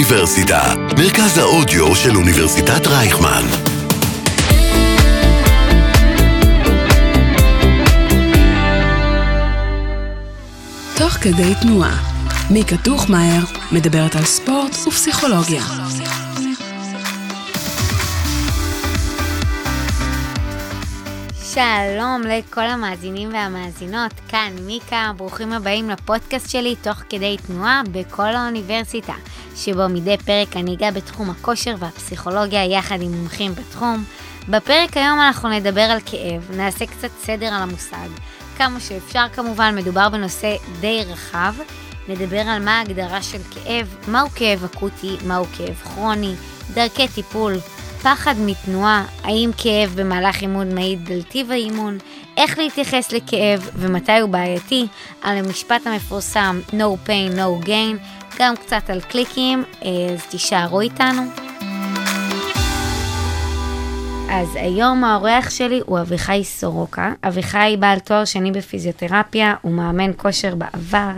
[0.00, 3.42] האוניברסיטה, מרכז האודיו של אוניברסיטת רייכמן.
[10.96, 11.96] תוך כדי תנועה,
[12.50, 15.62] מיקה טוחמאייר מדברת על ספורט ופסיכולוגיה.
[21.54, 29.12] שלום לכל המאזינים והמאזינות, כאן מיקה, ברוכים הבאים לפודקאסט שלי תוך כדי תנועה בכל האוניברסיטה,
[29.56, 34.04] שבו מדי פרק אני אגע בתחום הכושר והפסיכולוגיה יחד עם מומחים בתחום.
[34.48, 38.08] בפרק היום אנחנו נדבר על כאב, נעשה קצת סדר על המושג,
[38.58, 41.54] כמה שאפשר כמובן, מדובר בנושא די רחב.
[42.08, 46.34] נדבר על מה ההגדרה של כאב, מהו כאב אקוטי, מהו כאב כרוני,
[46.74, 47.54] דרכי טיפול,
[48.02, 51.98] פחד מתנועה, האם כאב במהלך אימון מעיד על טיב האימון,
[52.36, 54.86] איך להתייחס לכאב ומתי הוא בעייתי,
[55.22, 57.96] על המשפט המפורסם No pain, no gain,
[58.38, 61.22] גם קצת על קליקים, אז תישארו איתנו.
[64.32, 67.12] אז היום האורח שלי הוא אביחי סורוקה.
[67.24, 71.10] אביחי בעל תואר שני בפיזיותרפיה, הוא מאמן כושר בעבר,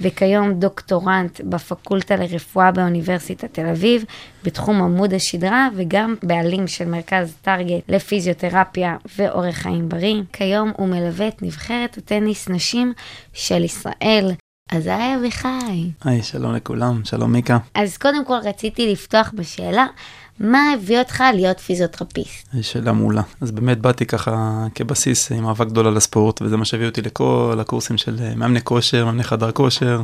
[0.00, 4.04] וכיום דוקטורנט בפקולטה לרפואה באוניברסיטת תל אביב,
[4.44, 10.22] בתחום עמוד השדרה, וגם בעלים של מרכז טארגט לפיזיותרפיה ואורח חיים בריא.
[10.32, 12.92] כיום הוא מלווה את נבחרת הטניס נשים
[13.32, 14.32] של ישראל.
[14.70, 15.90] אז היי אביחי.
[16.04, 17.58] היי, שלום לכולם, שלום מיקה.
[17.74, 19.86] אז קודם כל רציתי לפתוח בשאלה,
[20.40, 22.48] מה הביא אותך להיות פיזיותרפיסט?
[22.62, 23.22] שאלה מעולה.
[23.40, 27.96] אז באמת באתי ככה כבסיס עם אהבה גדולה לספורט, וזה מה שהביא אותי לכל הקורסים
[27.96, 30.02] של אה, מאמני כושר, מאמני חדר כושר.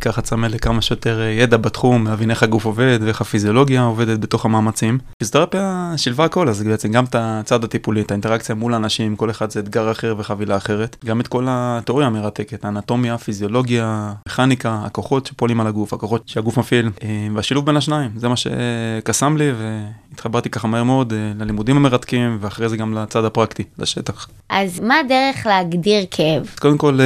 [0.00, 4.44] ככה צמא לכמה שיותר אה, ידע בתחום, להבין איך הגוף עובד ואיך הפיזיולוגיה עובדת בתוך
[4.44, 4.98] המאמצים.
[5.18, 9.50] פיזיותרפיה שילבה הכל, אז בעצם גם את הצד הטיפולי, את האינטראקציה מול האנשים, כל אחד
[9.50, 10.96] זה אתגר אחר וחבילה אחרת.
[11.04, 16.90] גם את כל התיאוריה המרתקת, האנטומיה, פיזיולוגיה, מכניקה, הכוחות שפועלים על הגוף, הכוחות שהגוף מפעיל,
[17.02, 19.50] אה, והשילוב בין השניים, זה מה שקסם לי
[20.10, 24.28] והתחברתי ככה מהר מאוד אה, ללימודים המרתקים, ואחרי זה גם לצד הפרקטי, לשטח.
[24.48, 26.46] אז מה הדרך להגדיר כאב?
[26.60, 26.98] קודם כל,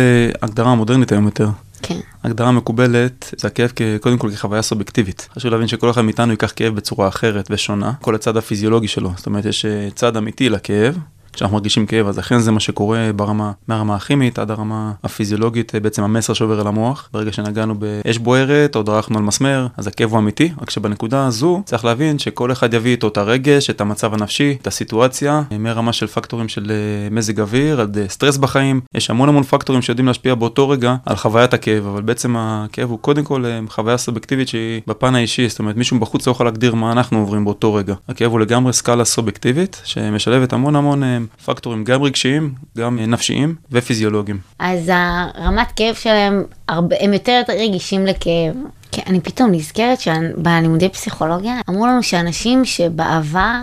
[0.42, 1.48] הגדרה מודרנית היום יותר.
[1.82, 2.00] כן.
[2.24, 5.28] הגדרה מקובלת זה הכאב קודם כל כחוויה סובייקטיבית.
[5.34, 9.12] חשוב להבין שכל אחד מאיתנו ייקח כאב בצורה אחרת ושונה, כל הצד הפיזיולוגי שלו.
[9.16, 10.98] זאת אומרת, יש אה, צד אמיתי לכאב,
[11.32, 16.02] כשאנחנו מרגישים כאב, אז אכן זה מה שקורה ברמה, מהרמה הכימית עד הרמה הפיזיולוגית, בעצם
[16.02, 17.08] המסר שעובר אל המוח.
[17.12, 21.62] ברגע שנגענו באש בוערת או דרכנו על מסמר, אז הכאב הוא אמיתי, רק שבנקודה הזו
[21.64, 26.06] צריך להבין שכל אחד יביא איתו את הרגש, את המצב הנפשי, את הסיטואציה, מרמה של
[26.06, 28.80] פקטורים של אה, מזג אוויר, עד אה, סטרס בחיים.
[28.94, 32.98] יש המון המון פקטורים שיודעים להשפיע באותו רגע על חוויית הכאב, אבל בעצם הכאב הוא
[32.98, 36.74] קודם כל אה, חוויה סובייקטיבית שהיא בפן האישי, זאת אומרת מישהו בחוץ לא יכול להגדיר
[36.74, 37.94] מה אנחנו עוברים באותו רגע.
[38.08, 41.02] הכאב הוא לגמרי סקאלה סובייקטיבית, שמשלבת המון המון
[41.44, 44.38] פקטורים גם רגשיים, גם נפשיים ופיזיולוגיים.
[44.58, 48.54] אז הרמת כאב שלהם, הרבה, הם יותר רגישים לכאב.
[48.92, 53.60] כן, אני פתאום נזכרת שבלימודי פסיכולוגיה אמרו לנו שאנשים שבעבר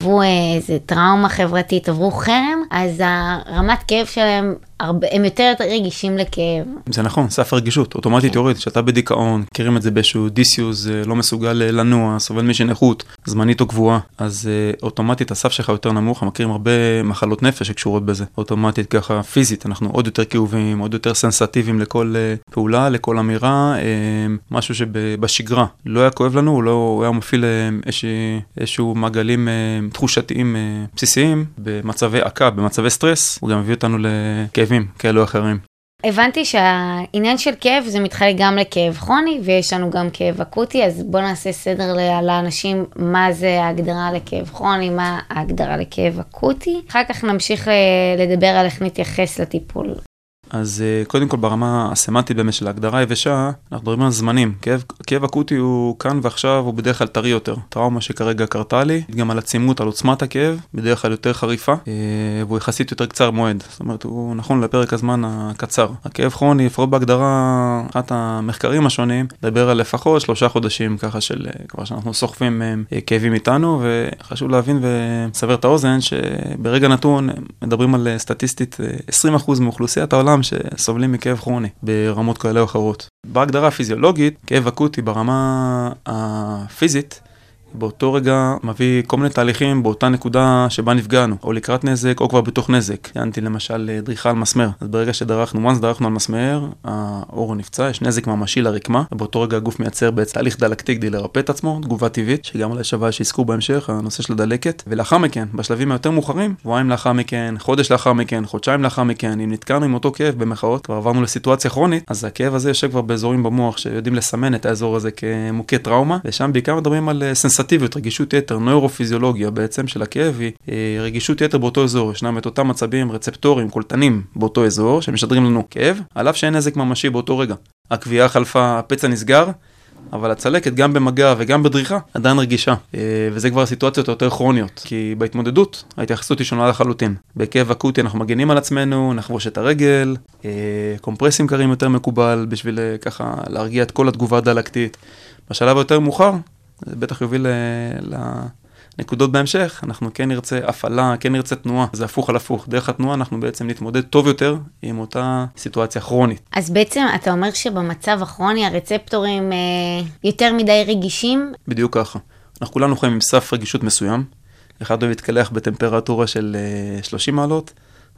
[0.00, 6.66] עברו איזה טראומה חברתית, עברו חרם, אז הרמת כאב שלהם הרבה, הם יותר רגישים לכאב.
[6.86, 8.38] זה נכון, סף הרגישות, אוטומטית כן.
[8.38, 12.64] יורד, כשאתה בדיכאון, מכירים את זה באיזשהו דיסיוס, אה, לא מסוגל אה, לנוע, סובל משל
[12.64, 17.66] נכות, זמנית או קבועה, אז אה, אוטומטית הסף שלך יותר נמוך, מכירים הרבה מחלות נפש
[17.66, 22.14] שקשורות בזה, אוטומטית ככה פיזית, אנחנו עוד יותר כאובים, עוד יותר סנסטיביים לכל
[22.50, 23.74] פעולה, לכל אמירה,
[24.50, 27.44] משהו שבשגרה לא היה כואב לנו, הוא לא הוא היה מפעיל
[28.60, 29.48] איזשהו מעגלים
[29.92, 30.56] תחושתיים
[30.96, 34.65] בסיסיים, במצבי עקה, במצבי סטרס, הוא גם מביא אותנו לכאב.
[34.66, 35.58] כאבים כאלו אחרים.
[36.04, 41.02] הבנתי שהעניין של כאב זה מתחלק גם לכאב כרוני ויש לנו גם כאב אקוטי, אז
[41.02, 46.82] בואו נעשה סדר לאנשים מה זה ההגדרה לכאב כרוני, מה ההגדרה לכאב אקוטי.
[46.90, 47.74] אחר כך נמשיך אה,
[48.18, 49.94] לדבר על איך נתייחס לטיפול.
[50.50, 54.54] אז uh, קודם כל ברמה הסמנטית באמת של ההגדרה היבשה, אנחנו מדברים על זמנים.
[55.06, 57.54] כאב, אקוטי הוא כאן ועכשיו, הוא בדרך כלל טרי יותר.
[57.68, 61.86] טראומה שכרגע קרתה לי, גם על עצימות, על עוצמת הכאב, בדרך כלל יותר חריפה, uh,
[62.46, 63.64] והוא יחסית יותר קצר מועד.
[63.70, 65.88] זאת אומרת, הוא נכון לפרק הזמן הקצר.
[66.04, 71.66] הכאב כרוני, לפחות בהגדרה, אחת המחקרים השונים, מדבר על לפחות שלושה חודשים ככה של uh,
[71.68, 72.62] כבר שאנחנו סוחבים
[73.06, 77.28] כאבים איתנו, וחשוב להבין ולסבר את האוזן שברגע נתון
[77.62, 78.76] מדברים על סטטיסטית
[79.46, 80.35] 20% מאוכלוסיית העולם.
[80.36, 83.08] בעולם שסובלים מכאב כרוני ברמות כאלה או אחרות.
[83.26, 87.20] בהגדרה הפיזיולוגית, כאב אקוטי ברמה הפיזית,
[87.78, 92.40] באותו רגע מביא כל מיני תהליכים באותה נקודה שבה נפגענו, או לקראת נזק, או כבר
[92.40, 93.08] בתוך נזק.
[93.12, 94.68] ציינתי למשל אה, דריכה על מסמר.
[94.80, 99.56] אז ברגע שדרכנו, once דרכנו על מסמר, האור נפצע, יש נזק ממשי לרקמה, ובאותו רגע
[99.56, 103.44] הגוף מייצר בעצם תהליך דלקתי כדי לרפא את עצמו, תגובה טבעית, שגם אולי שווה שיזכו
[103.44, 104.82] בהמשך, הנושא של הדלקת.
[104.86, 109.52] ולאחר מכן, בשלבים היותר מאוחרים, שבועיים לאחר מכן, חודש לאחר מכן, חודשיים לאחר מכן, אם
[109.52, 113.42] נתקענו עם אותו כאב במחאות, כבר עברנו לסיטואציה כרונית, אז הכאב הזה יושב כבר באזורים
[113.42, 117.22] במוח שיודעים לסמן את האזור הזה כמוכה טראומה, ושם בעיקר מדברים על
[117.66, 122.46] סנסטיביות, רגישות יתר, נוירופיזיולוגיה בעצם של הכאב היא אה, רגישות יתר באותו אזור, ישנם את
[122.46, 127.38] אותם עצבים, רצפטורים, קולטנים באותו אזור, שמשדרים לנו כאב, על אף שאין נזק ממשי באותו
[127.38, 127.54] רגע.
[127.90, 129.48] הקביעה חלפה, הפצע נסגר,
[130.12, 133.00] אבל הצלקת גם במגע וגם בדריכה עדיין רגישה, אה,
[133.32, 137.14] וזה כבר הסיטואציות היותר כרוניות, כי בהתמודדות ההתייחסות היא שונה לחלוטין.
[137.36, 140.50] בכאב אקוטי אנחנו מגנים על עצמנו, נחבוש את הרגל, אה,
[141.00, 144.96] קומפרסים קרים יותר מקובל בשביל ככה להרגיע את כל התגובה הדלקתית.
[145.50, 146.32] בשלב היותר מאוחר,
[146.84, 147.46] זה בטח יוביל
[148.98, 152.68] לנקודות בהמשך, אנחנו כן נרצה הפעלה, כן נרצה תנועה, זה הפוך על הפוך.
[152.68, 156.40] דרך התנועה אנחנו בעצם נתמודד טוב יותר עם אותה סיטואציה כרונית.
[156.52, 159.58] אז בעצם אתה אומר שבמצב הכרוני הרצפטורים אה,
[160.24, 161.52] יותר מדי רגישים?
[161.68, 162.18] בדיוק ככה.
[162.60, 164.24] אנחנו כולנו חיים עם סף רגישות מסוים.
[164.82, 166.56] אחד אוהב להתקלח בטמפרטורה של
[167.02, 167.72] 30 אה, מעלות,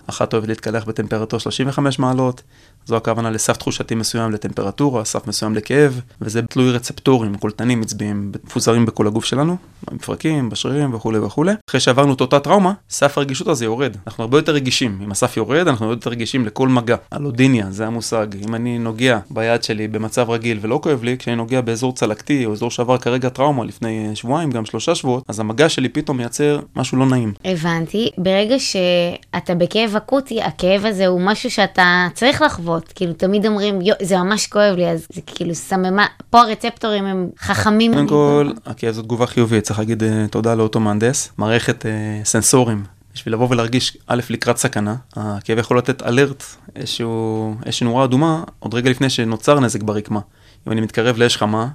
[0.07, 2.43] אחת אוהבת להתקלח בטמפרטורה 35 מעלות,
[2.89, 8.87] זו הכוונה לסף תחושתי מסוים לטמפרטורה, סף מסוים לכאב, וזה תלוי רצפטורים, קולטנים עצביים, מפוזרים
[8.87, 9.57] בכל הגוף שלנו,
[9.91, 11.53] במפרקים, בשרירים וכולי וכולי.
[11.71, 13.97] אחרי שעברנו את אותה טראומה, סף הרגישות הזה יורד.
[14.07, 14.99] אנחנו הרבה יותר רגישים.
[15.05, 16.97] אם הסף יורד, אנחנו הרבה יותר רגישים לכל מגע.
[17.17, 18.27] אלודיניה, זה המושג.
[18.49, 22.53] אם אני נוגע ביד שלי במצב רגיל ולא כואב לי, כשאני נוגע באזור צלקתי או
[22.53, 26.99] אזור שעבר כרגע טראומה לפני שבועיים, גם שלושה שבועות, אז המגע שלי פתאום מייצר משהו
[26.99, 27.33] לא נעים.
[27.45, 28.11] הבנתי.
[28.19, 32.78] ברגע שאתה בכאב אקוטי, הכאב הזה הוא משהו שאתה צריך לחוות.
[32.79, 37.29] לראות, כאילו תמיד אומרים, זה ממש כואב לי, אז זה כאילו סממה, פה הרצפטורים הם
[37.39, 37.93] חכמים.
[37.93, 42.85] קודם כל, הכאב זו תגובה חיובית, צריך להגיד אה, תודה לאותו מהנדס, מערכת אה, סנסורים.
[43.15, 46.45] בשביל לבוא ולהרגיש, א', לקראת סכנה, הכאב יכול לתת אלרט,
[46.77, 50.21] איזשהו, איזושהי נורה אדומה, עוד רגע לפני שנוצר נזק ברקמה.
[50.67, 51.69] אם אני מתקרב לאש חמה,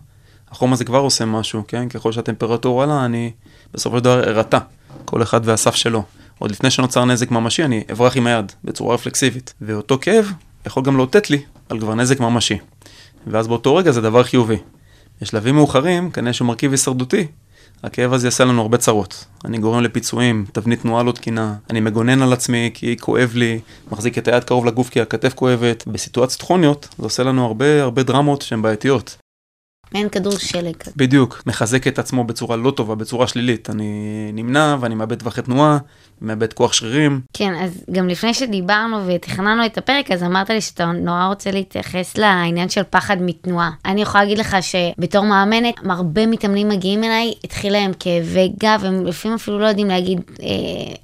[0.51, 1.89] החום הזה כבר עושה משהו, כן?
[1.89, 3.31] ככל שהטמפרטורה עלה, אני
[3.73, 4.59] בסופו של דבר ארתע,
[5.05, 6.03] כל אחד והסף שלו.
[6.39, 9.53] עוד לפני שנוצר נזק ממשי, אני אברח עם היד בצורה רפלקסיבית.
[9.61, 10.31] ואותו כאב
[10.65, 12.57] יכול גם לאותת לי על כבר נזק ממשי.
[13.27, 14.57] ואז באותו רגע זה דבר חיובי.
[15.21, 17.27] בשלבים מאוחרים, כנראה שהוא מרכיב הישרדותי,
[17.83, 19.25] הכאב הזה יעשה לנו הרבה צרות.
[19.45, 23.59] אני גורם לפיצויים, תבנית תנועה לא תקינה, אני מגונן על עצמי כי כואב לי,
[23.91, 25.87] מחזיק את היד קרוב לגוף כי הכתף כואבת.
[25.87, 29.17] בסיטואציות כרוניות זה עושה לנו הרבה הרבה דרמות שהן בעייתיות.
[29.93, 30.75] מעין כדור שלג.
[30.95, 33.69] בדיוק, מחזק את עצמו בצורה לא טובה, בצורה שלילית.
[33.69, 35.77] אני נמנע ואני מאבד טווחי תנועה,
[36.23, 37.21] מאבד כוח שרירים.
[37.33, 42.17] כן, אז גם לפני שדיברנו ותכננו את הפרק, אז אמרת לי שאתה נורא רוצה להתייחס
[42.17, 43.71] לעניין של פחד מתנועה.
[43.85, 49.05] אני יכולה להגיד לך שבתור מאמנת, הרבה מתאמנים מגיעים אליי, התחיל להם כאבי גב, הם
[49.05, 50.47] לפעמים אפילו לא יודעים להגיד אה,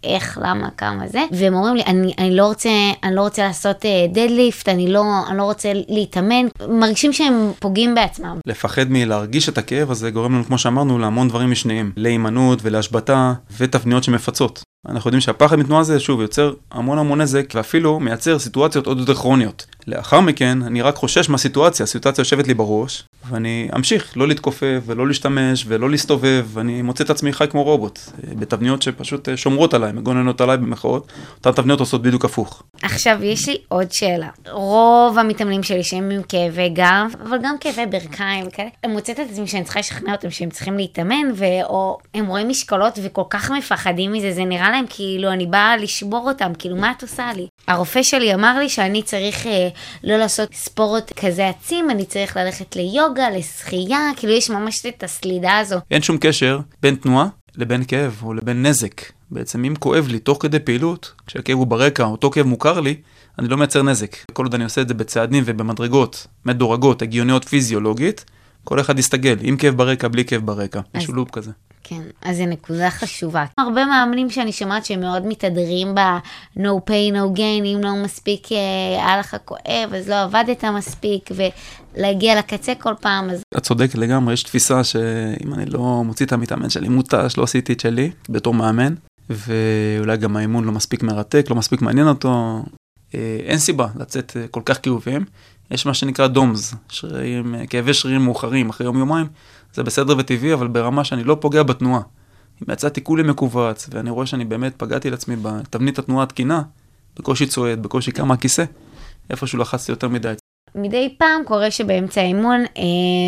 [0.03, 2.69] איך, למה, כמה זה, והם אומרים לי, אני, אני, לא, רוצה,
[3.03, 7.95] אני לא רוצה לעשות אה, דדליפט, אני לא, אני לא רוצה להתאמן, מרגישים שהם פוגעים
[7.95, 8.39] בעצמם.
[8.45, 14.03] לפחד מלהרגיש את הכאב הזה גורם לנו, כמו שאמרנו, להמון דברים משניים, להימנעות ולהשבתה ותבניות
[14.03, 14.63] שמפצות.
[14.87, 19.13] אנחנו יודעים שהפחד מתנועה הזה, שוב, יוצר המון המון נזק, ואפילו מייצר סיטואציות עוד יותר
[19.15, 19.65] כרוניות.
[19.87, 25.07] לאחר מכן, אני רק חושש מהסיטואציה, הסיטואציה יושבת לי בראש, ואני אמשיך לא להתכופף ולא
[25.07, 30.41] להשתמש ולא להסתובב, ואני מוצא את עצמי חי כמו רובוט, בתבניות שפשוט שומרות עליי, מגוננות
[30.41, 32.63] עליי במחאות, אותן תבניות עושות בדיוק הפוך.
[32.81, 34.29] עכשיו, יש לי עוד שאלה.
[34.51, 39.25] רוב המתאמנים שלי שהם עם כאבי גב, אבל גם כאבי ברכיים וכאלה, הם מוצאת את
[39.31, 41.45] עצמי שאני צריכה לשכנע אותם שהם צריכים להתאמן, ו...
[41.63, 46.29] או הם רואים משקולות וכל כך מפחדים מזה, זה נראה להם כאילו אני באה לשבור
[46.29, 47.47] אותם, כאילו מה את עושה לי?
[47.67, 49.67] הרופא שלי אמר לי שאני צריך אה,
[50.03, 55.57] לא לעשות ספורט כזה עצים, אני צריך ללכת ליוגה, לשחייה, כאילו יש ממש את הסלידה
[55.57, 55.77] הזו.
[55.91, 59.01] אין שום קשר בין תנועה לבין כאב או לבין נזק.
[59.31, 62.95] בעצם אם כואב לי תוך כדי פעילות, כשהכאב הוא ברקע, אותו כאב מוכר לי,
[63.39, 64.15] אני לא מייצר נזק.
[64.33, 68.25] כל עוד אני עושה את זה בצעדים ובמדרגות מדורגות, הגיוניות פיזיולוגית,
[68.63, 70.79] כל אחד יסתגל, עם כאב ברקע, בלי כאב ברקע.
[70.95, 71.51] יש לופ כזה.
[71.83, 73.45] כן, אז זו נקודה חשובה.
[73.57, 78.57] הרבה מאמנים שאני שומעת שהם מאוד מתהדרים ב-no pay no gain, אם לא מספיק אה,
[79.05, 81.29] היה לך כואב, אז לא עבדת מספיק,
[81.95, 83.29] ולהגיע לקצה כל פעם.
[83.29, 83.41] אז...
[83.57, 87.73] את צודקת לגמרי, יש תפיסה שאם אני לא מוציא את המתאמן שלי מותש, לא עשיתי
[87.73, 88.93] את שלי, בתור מאמן,
[89.29, 92.63] ואולי גם האימון לא מספיק מרתק, לא מספיק מעניין אותו,
[93.15, 95.25] אה, אין סיבה לצאת אה, כל כך כאובים.
[95.71, 99.27] יש מה שנקרא דומס, שרירים, כאבי שרירים מאוחרים אחרי יום-יומיים,
[99.73, 102.01] זה בסדר וטבעי, אבל ברמה שאני לא פוגע בתנועה.
[102.61, 106.61] אם יצאתי כולי מכווץ, ואני רואה שאני באמת פגעתי לעצמי בתבנית התנועה התקינה,
[107.19, 108.63] בקושי צועד, בקושי קם מהכיסא,
[109.29, 110.33] איפשהו לחצתי יותר מדי.
[110.75, 112.83] מדי פעם קורה שבאמצע האימון אה,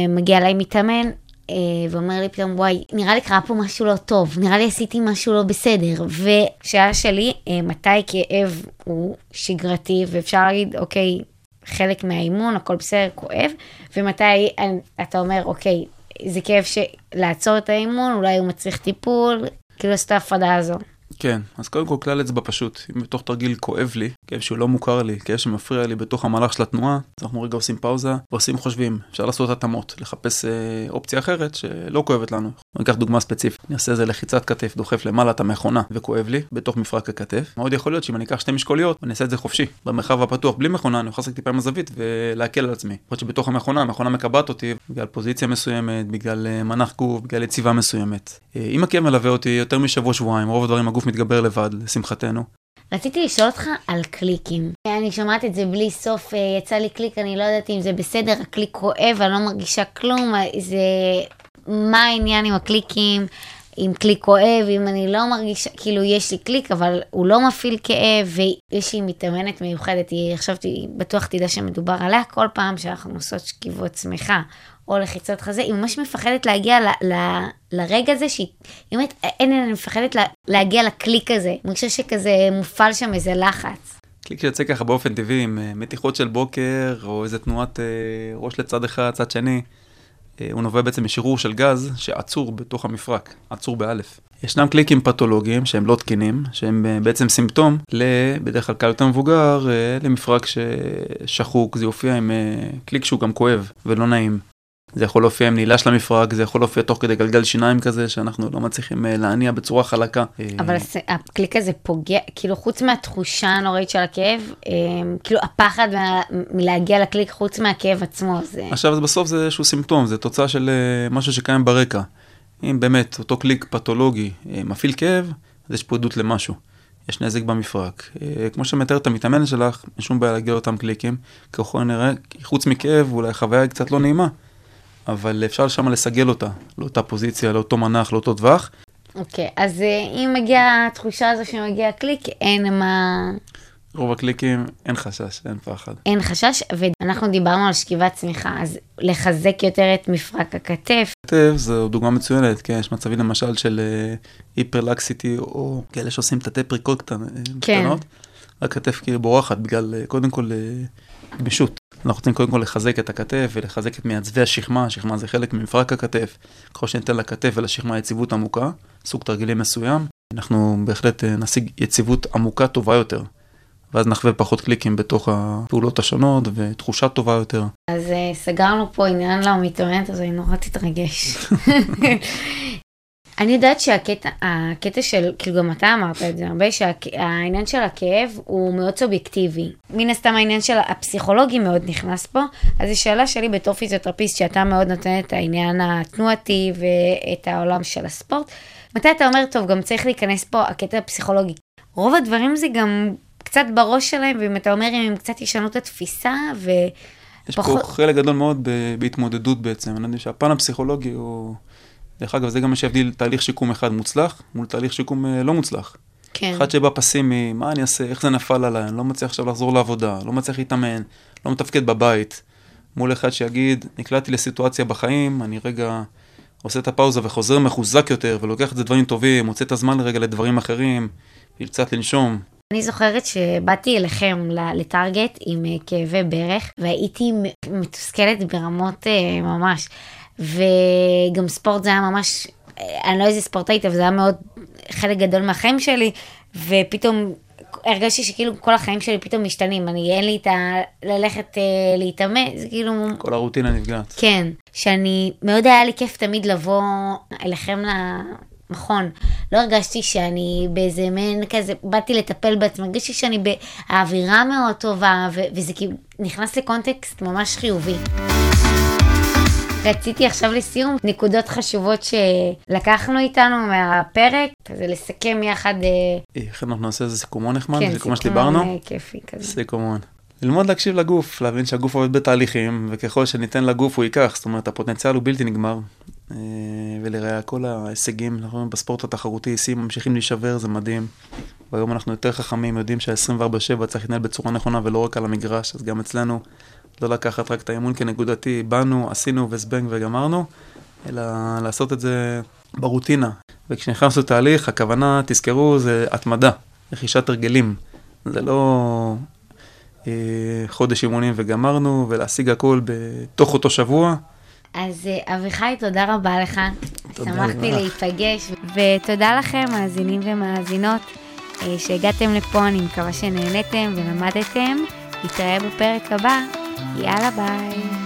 [0.09, 1.09] מגיע אליי מתאמן,
[1.49, 1.55] אה,
[1.89, 5.33] ואומר לי פתאום, וואי, נראה לי קרה פה משהו לא טוב, נראה לי עשיתי משהו
[5.33, 6.05] לא בסדר.
[6.07, 11.19] ושאלה שלי, אה, מתי כאב הוא שגרתי, ואפשר להגיד, אוקיי,
[11.65, 13.51] חלק מהאימון, הכל בסדר, כואב,
[13.97, 14.71] ומתי אה,
[15.01, 15.85] אתה אומר, אוקיי,
[16.27, 19.45] זה כאב שלעצור את האימון, אולי הוא מצריך טיפול,
[19.77, 20.75] כאילו לעשות את ההפרדה הזו.
[21.19, 24.67] כן, אז קודם כל כלל אצבע פשוט, אם בתוך תרגיל כואב לי, כאב שהוא לא
[24.67, 28.57] מוכר לי, כאב שמפריע לי בתוך המהלך של התנועה, אז אנחנו רגע עושים פאוזה ועושים
[28.57, 30.51] חושבים, אפשר לעשות התאמות, לחפש אה,
[30.89, 32.51] אופציה אחרת שלא כואבת לנו.
[32.75, 36.41] אני אקח דוגמה ספציפית, אני אעשה איזה לחיצת כתף, דוחף למעלה את המכונה וכואב לי,
[36.51, 37.53] בתוך מפרק הכתף.
[37.57, 40.55] מאוד יכול להיות שאם אני אקח שתי משקוליות, אני אעשה את זה חופשי, במרחב הפתוח,
[40.55, 42.97] בלי מכונה, אני יכול לעשות טיפה עם הזווית ולהקל על עצמי.
[43.05, 47.73] יכול שבתוך המכונה, המכונה מקבעת אותי בגלל פוזיציה מסוימת, בגלל אה, מנח גוף, בגלל יציבה
[47.73, 48.39] מסוימת.
[48.55, 52.43] אה, אם הכאב מלווה אותי יותר משבוע שבועיים, רוב הדברים הגוף מתגבר לבד, לשמחתנו.
[52.93, 54.71] רציתי לשאול אותך על קליקים.
[54.87, 57.93] אני שומעת את זה בלי סוף, אה, יצא לי קליק, אני לא יודעת אם זה
[57.93, 60.77] בסדר, הקליק כואב, אני לא מרגישה כלום, זה...
[61.67, 63.27] מה העניין עם הקליקים?
[63.77, 67.77] עם קליק כואב, אם אני לא מרגישה, כאילו יש לי קליק, אבל הוא לא מפעיל
[67.83, 68.37] כאב,
[68.71, 70.55] ויש לי מתאמנת מיוחדת, היא עכשיו
[70.97, 74.41] בטוח תדע שמדובר עליה כל פעם שאנחנו עושות שכיבות צמיחה,
[74.87, 77.13] או לחיצות חזה, היא ממש מפחדת להגיע ל, ל,
[77.71, 78.47] לרגע הזה, שהיא
[78.93, 83.99] אומרת, אין, אני מפחדת לה, להגיע לקליק הזה, אני חושבת שכזה מופעל שם איזה לחץ.
[84.25, 87.85] קליק שיוצא ככה באופן טבעי עם אה, מתיחות של בוקר, או איזה תנועת אה,
[88.35, 89.61] ראש לצד אחד, צד שני.
[90.41, 94.19] אה, הוא נובע בעצם משחרור של גז שעצור בתוך המפרק, עצור באוויר.
[94.43, 97.77] ישנם קליקים פתולוגיים שהם לא תקינים, שהם אה, בעצם סימפטום,
[98.43, 102.31] בדרך כלל קהל יותר מבוגר, אה, למפרק ששחוק, זה יופיע עם
[102.85, 104.50] קליק שהוא גם כואב ולא נעים.
[104.93, 108.09] זה יכול להופיע עם נעילה של המפרק, זה יכול להופיע תוך כדי גלגל שיניים כזה,
[108.09, 110.25] שאנחנו לא מצליחים להניע בצורה חלקה.
[110.59, 110.75] אבל
[111.07, 114.41] הקליק הזה פוגע, כאילו חוץ מהתחושה הנוראית של הכאב,
[115.23, 115.87] כאילו הפחד
[116.53, 118.67] מלהגיע לקליק חוץ מהכאב עצמו, זה...
[118.71, 120.69] עכשיו בסוף זה איזשהו סימפטום, זה תוצאה של
[121.11, 122.01] משהו שקיים ברקע.
[122.63, 125.31] אם באמת אותו קליק פתולוגי מפעיל כאב,
[125.69, 126.55] אז יש פה עדות למשהו.
[127.09, 128.09] יש נזק במפרק.
[128.53, 131.15] כמו שמתארת המתאמנת שלך, אין שום בעיה להגיע לאותם קליקים,
[131.53, 132.11] ככל נראה,
[132.43, 134.27] חוץ מכאב, אולי חוויה קצת לא נעימה.
[135.07, 138.71] אבל אפשר שם לסגל אותה, לאותה פוזיציה, לאותו מנח, לאותו טווח.
[139.15, 143.31] אוקיי, okay, אז אה, אם מגיעה התחושה הזו שמגיע קליק, אין מה...
[143.95, 145.93] רוב הקליקים, אין חשש, אין פחד.
[146.05, 151.13] אין חשש, ואנחנו דיברנו על שכיבת צמיחה, אז לחזק יותר את מפרק הכתף.
[151.25, 153.81] כתף זו דוגמה מצוינת, כן, יש מצבים למשל של
[154.55, 157.17] היפרלקסיטי, אה, או כאלה שעושים תתי פריקות אה,
[157.61, 157.81] כן.
[157.81, 158.05] קטנות.
[158.61, 160.49] הכתף כאילו בורחת בגלל, קודם כל,
[161.37, 161.79] גמישות.
[161.95, 165.93] אנחנו רוצים קודם כל לחזק את הכתף ולחזק את מעצבי השכמה, השכמה זה חלק ממפרק
[165.93, 166.37] הכתף.
[166.73, 168.71] ככל שניתן לכתף ולשכמה יציבות עמוקה,
[169.05, 173.23] סוג תרגילים מסוים, אנחנו בהחלט אה, נשיג יציבות עמוקה טובה יותר.
[173.93, 177.63] ואז נחווה פחות קליקים בתוך הפעולות השונות ותחושה טובה יותר.
[177.89, 181.37] אז uh, סגרנו פה עניין למתאמנת, אז אני נורא תתרגש.
[183.39, 188.39] אני יודעת שהקטע הקטע של, כאילו גם אתה אמרת את זה הרבה, שהעניין של הכאב
[188.45, 189.71] הוא מאוד סובייקטיבי.
[189.89, 192.41] מן הסתם העניין של הפסיכולוגי מאוד נכנס פה,
[192.79, 198.05] אז זו שאלה שלי בתור פיזיותרפיסט, שאתה מאוד נותן את העניין התנועתי ואת העולם של
[198.05, 198.51] הספורט.
[198.95, 201.53] מתי אתה אומר, טוב, גם צריך להיכנס פה הקטע הפסיכולוגי.
[201.95, 205.75] רוב הדברים זה גם קצת בראש שלהם, ואם אתה אומר, אם הם קצת ישנו את
[205.75, 206.71] התפיסה, ו...
[207.49, 207.81] יש פחות...
[207.81, 208.67] פה חלק גדול מאוד
[208.99, 209.97] בהתמודדות בעצם.
[209.97, 211.55] אני יודע שהפן הפסיכולוגי הוא...
[212.21, 215.53] דרך אגב, זה גם מה שיבדיל תהליך שיקום אחד מוצלח מול תהליך שיקום אה, לא
[215.53, 215.95] מוצלח.
[216.33, 216.53] כן.
[216.55, 219.73] אחד שבא פסימי, מה אני אעשה, איך זה נפל עליי, אני לא מצליח עכשיו לחזור
[219.73, 221.01] לעבודה, לא מצליח להתאמן,
[221.45, 222.43] לא מתפקד בבית.
[222.97, 226.01] מול אחד שיגיד, נקלעתי לסיטואציה בחיים, אני רגע
[226.63, 230.19] עושה את הפאוזה וחוזר מחוזק יותר, ולוקח את זה דברים טובים, מוצא את הזמן לרגע
[230.19, 231.07] לדברים אחרים,
[231.65, 232.39] קצת לנשום.
[232.73, 237.31] אני זוכרת שבאתי אליכם לטארגט עם אה, כאבי ברך, והייתי
[237.69, 239.89] מתוסכלת ברמות אה, ממש.
[240.41, 242.47] וגם ספורט זה היה ממש,
[242.79, 244.35] אני לא איזה ספורטאית, אבל זה היה מאוד
[244.91, 246.11] חלק גדול מהחיים שלי,
[246.67, 247.33] ופתאום
[247.85, 250.81] הרגשתי שכאילו כל החיים שלי פתאום משתנים, אני אין לי את ה...
[251.05, 251.63] ללכת אה,
[251.97, 252.93] להתאמן, זה כאילו...
[253.17, 254.13] כל הרוטינה נפגעת.
[254.17, 256.81] כן, שאני, מאוד היה לי כיף תמיד לבוא
[257.45, 257.83] אליכם
[258.69, 259.09] למכון.
[259.51, 263.39] לא הרגשתי שאני באיזה מעין כזה, באתי לטפל בעצמי, הרגשתי שאני
[263.89, 267.95] באווירה מאוד טובה, ו- וזה כאילו נכנס לקונטקסט ממש חיובי.
[269.85, 275.73] רציתי עכשיו לסיום נקודות חשובות שלקחנו איתנו מהפרק, כזה לסכם יחד.
[275.83, 277.79] אה, איך אנחנו נעשה איזה סיכומון נחמד?
[277.79, 278.61] כן, סיכומון שדיברנו?
[278.61, 279.43] אה, כיפי כזה.
[279.43, 279.99] סיכומון.
[280.41, 285.15] ללמוד להקשיב לגוף, להבין שהגוף עובד בתהליכים, וככל שניתן לגוף הוא ייקח, זאת אומרת הפוטנציאל
[285.15, 285.79] הוא בלתי נגמר.
[286.31, 286.37] אה,
[287.03, 291.07] ולראה כל ההישגים, אנחנו רואים בספורט התחרותי, שיאים ממשיכים להישבר, זה מדהים.
[291.73, 295.83] והיום אנחנו יותר חכמים, יודעים שה-24/7 צריך להתנהל בצורה נכונה ולא רק על המגרש, אז
[295.83, 296.39] גם אצלנו
[297.01, 300.45] לא לקחת רק את האימון כנקודתי, באנו, עשינו וזבנג וגמרנו,
[301.09, 301.21] אלא
[301.63, 302.41] לעשות את זה
[302.73, 303.29] ברוטינה.
[303.69, 306.51] וכשנכנסנו לתהליך, הכוונה, תזכרו, זה התמדה,
[306.93, 307.75] רכישת הרגלים.
[308.25, 309.15] זה לא
[310.07, 310.13] אה,
[310.67, 314.15] חודש אימונים וגמרנו, ולהשיג הכל בתוך אותו שבוע.
[314.73, 316.61] אז אה, אביחי, תודה רבה לך.
[317.13, 317.77] תודה שמחתי לך.
[317.77, 321.01] להיפגש, ותודה לכם, מאזינים ומאזינות,
[321.61, 324.77] אה, שהגעתם לפה, אני מקווה שנהניתם ולמדתם.
[325.23, 326.60] נתראה בפרק הבא.
[326.95, 328.00] יאללה ביי.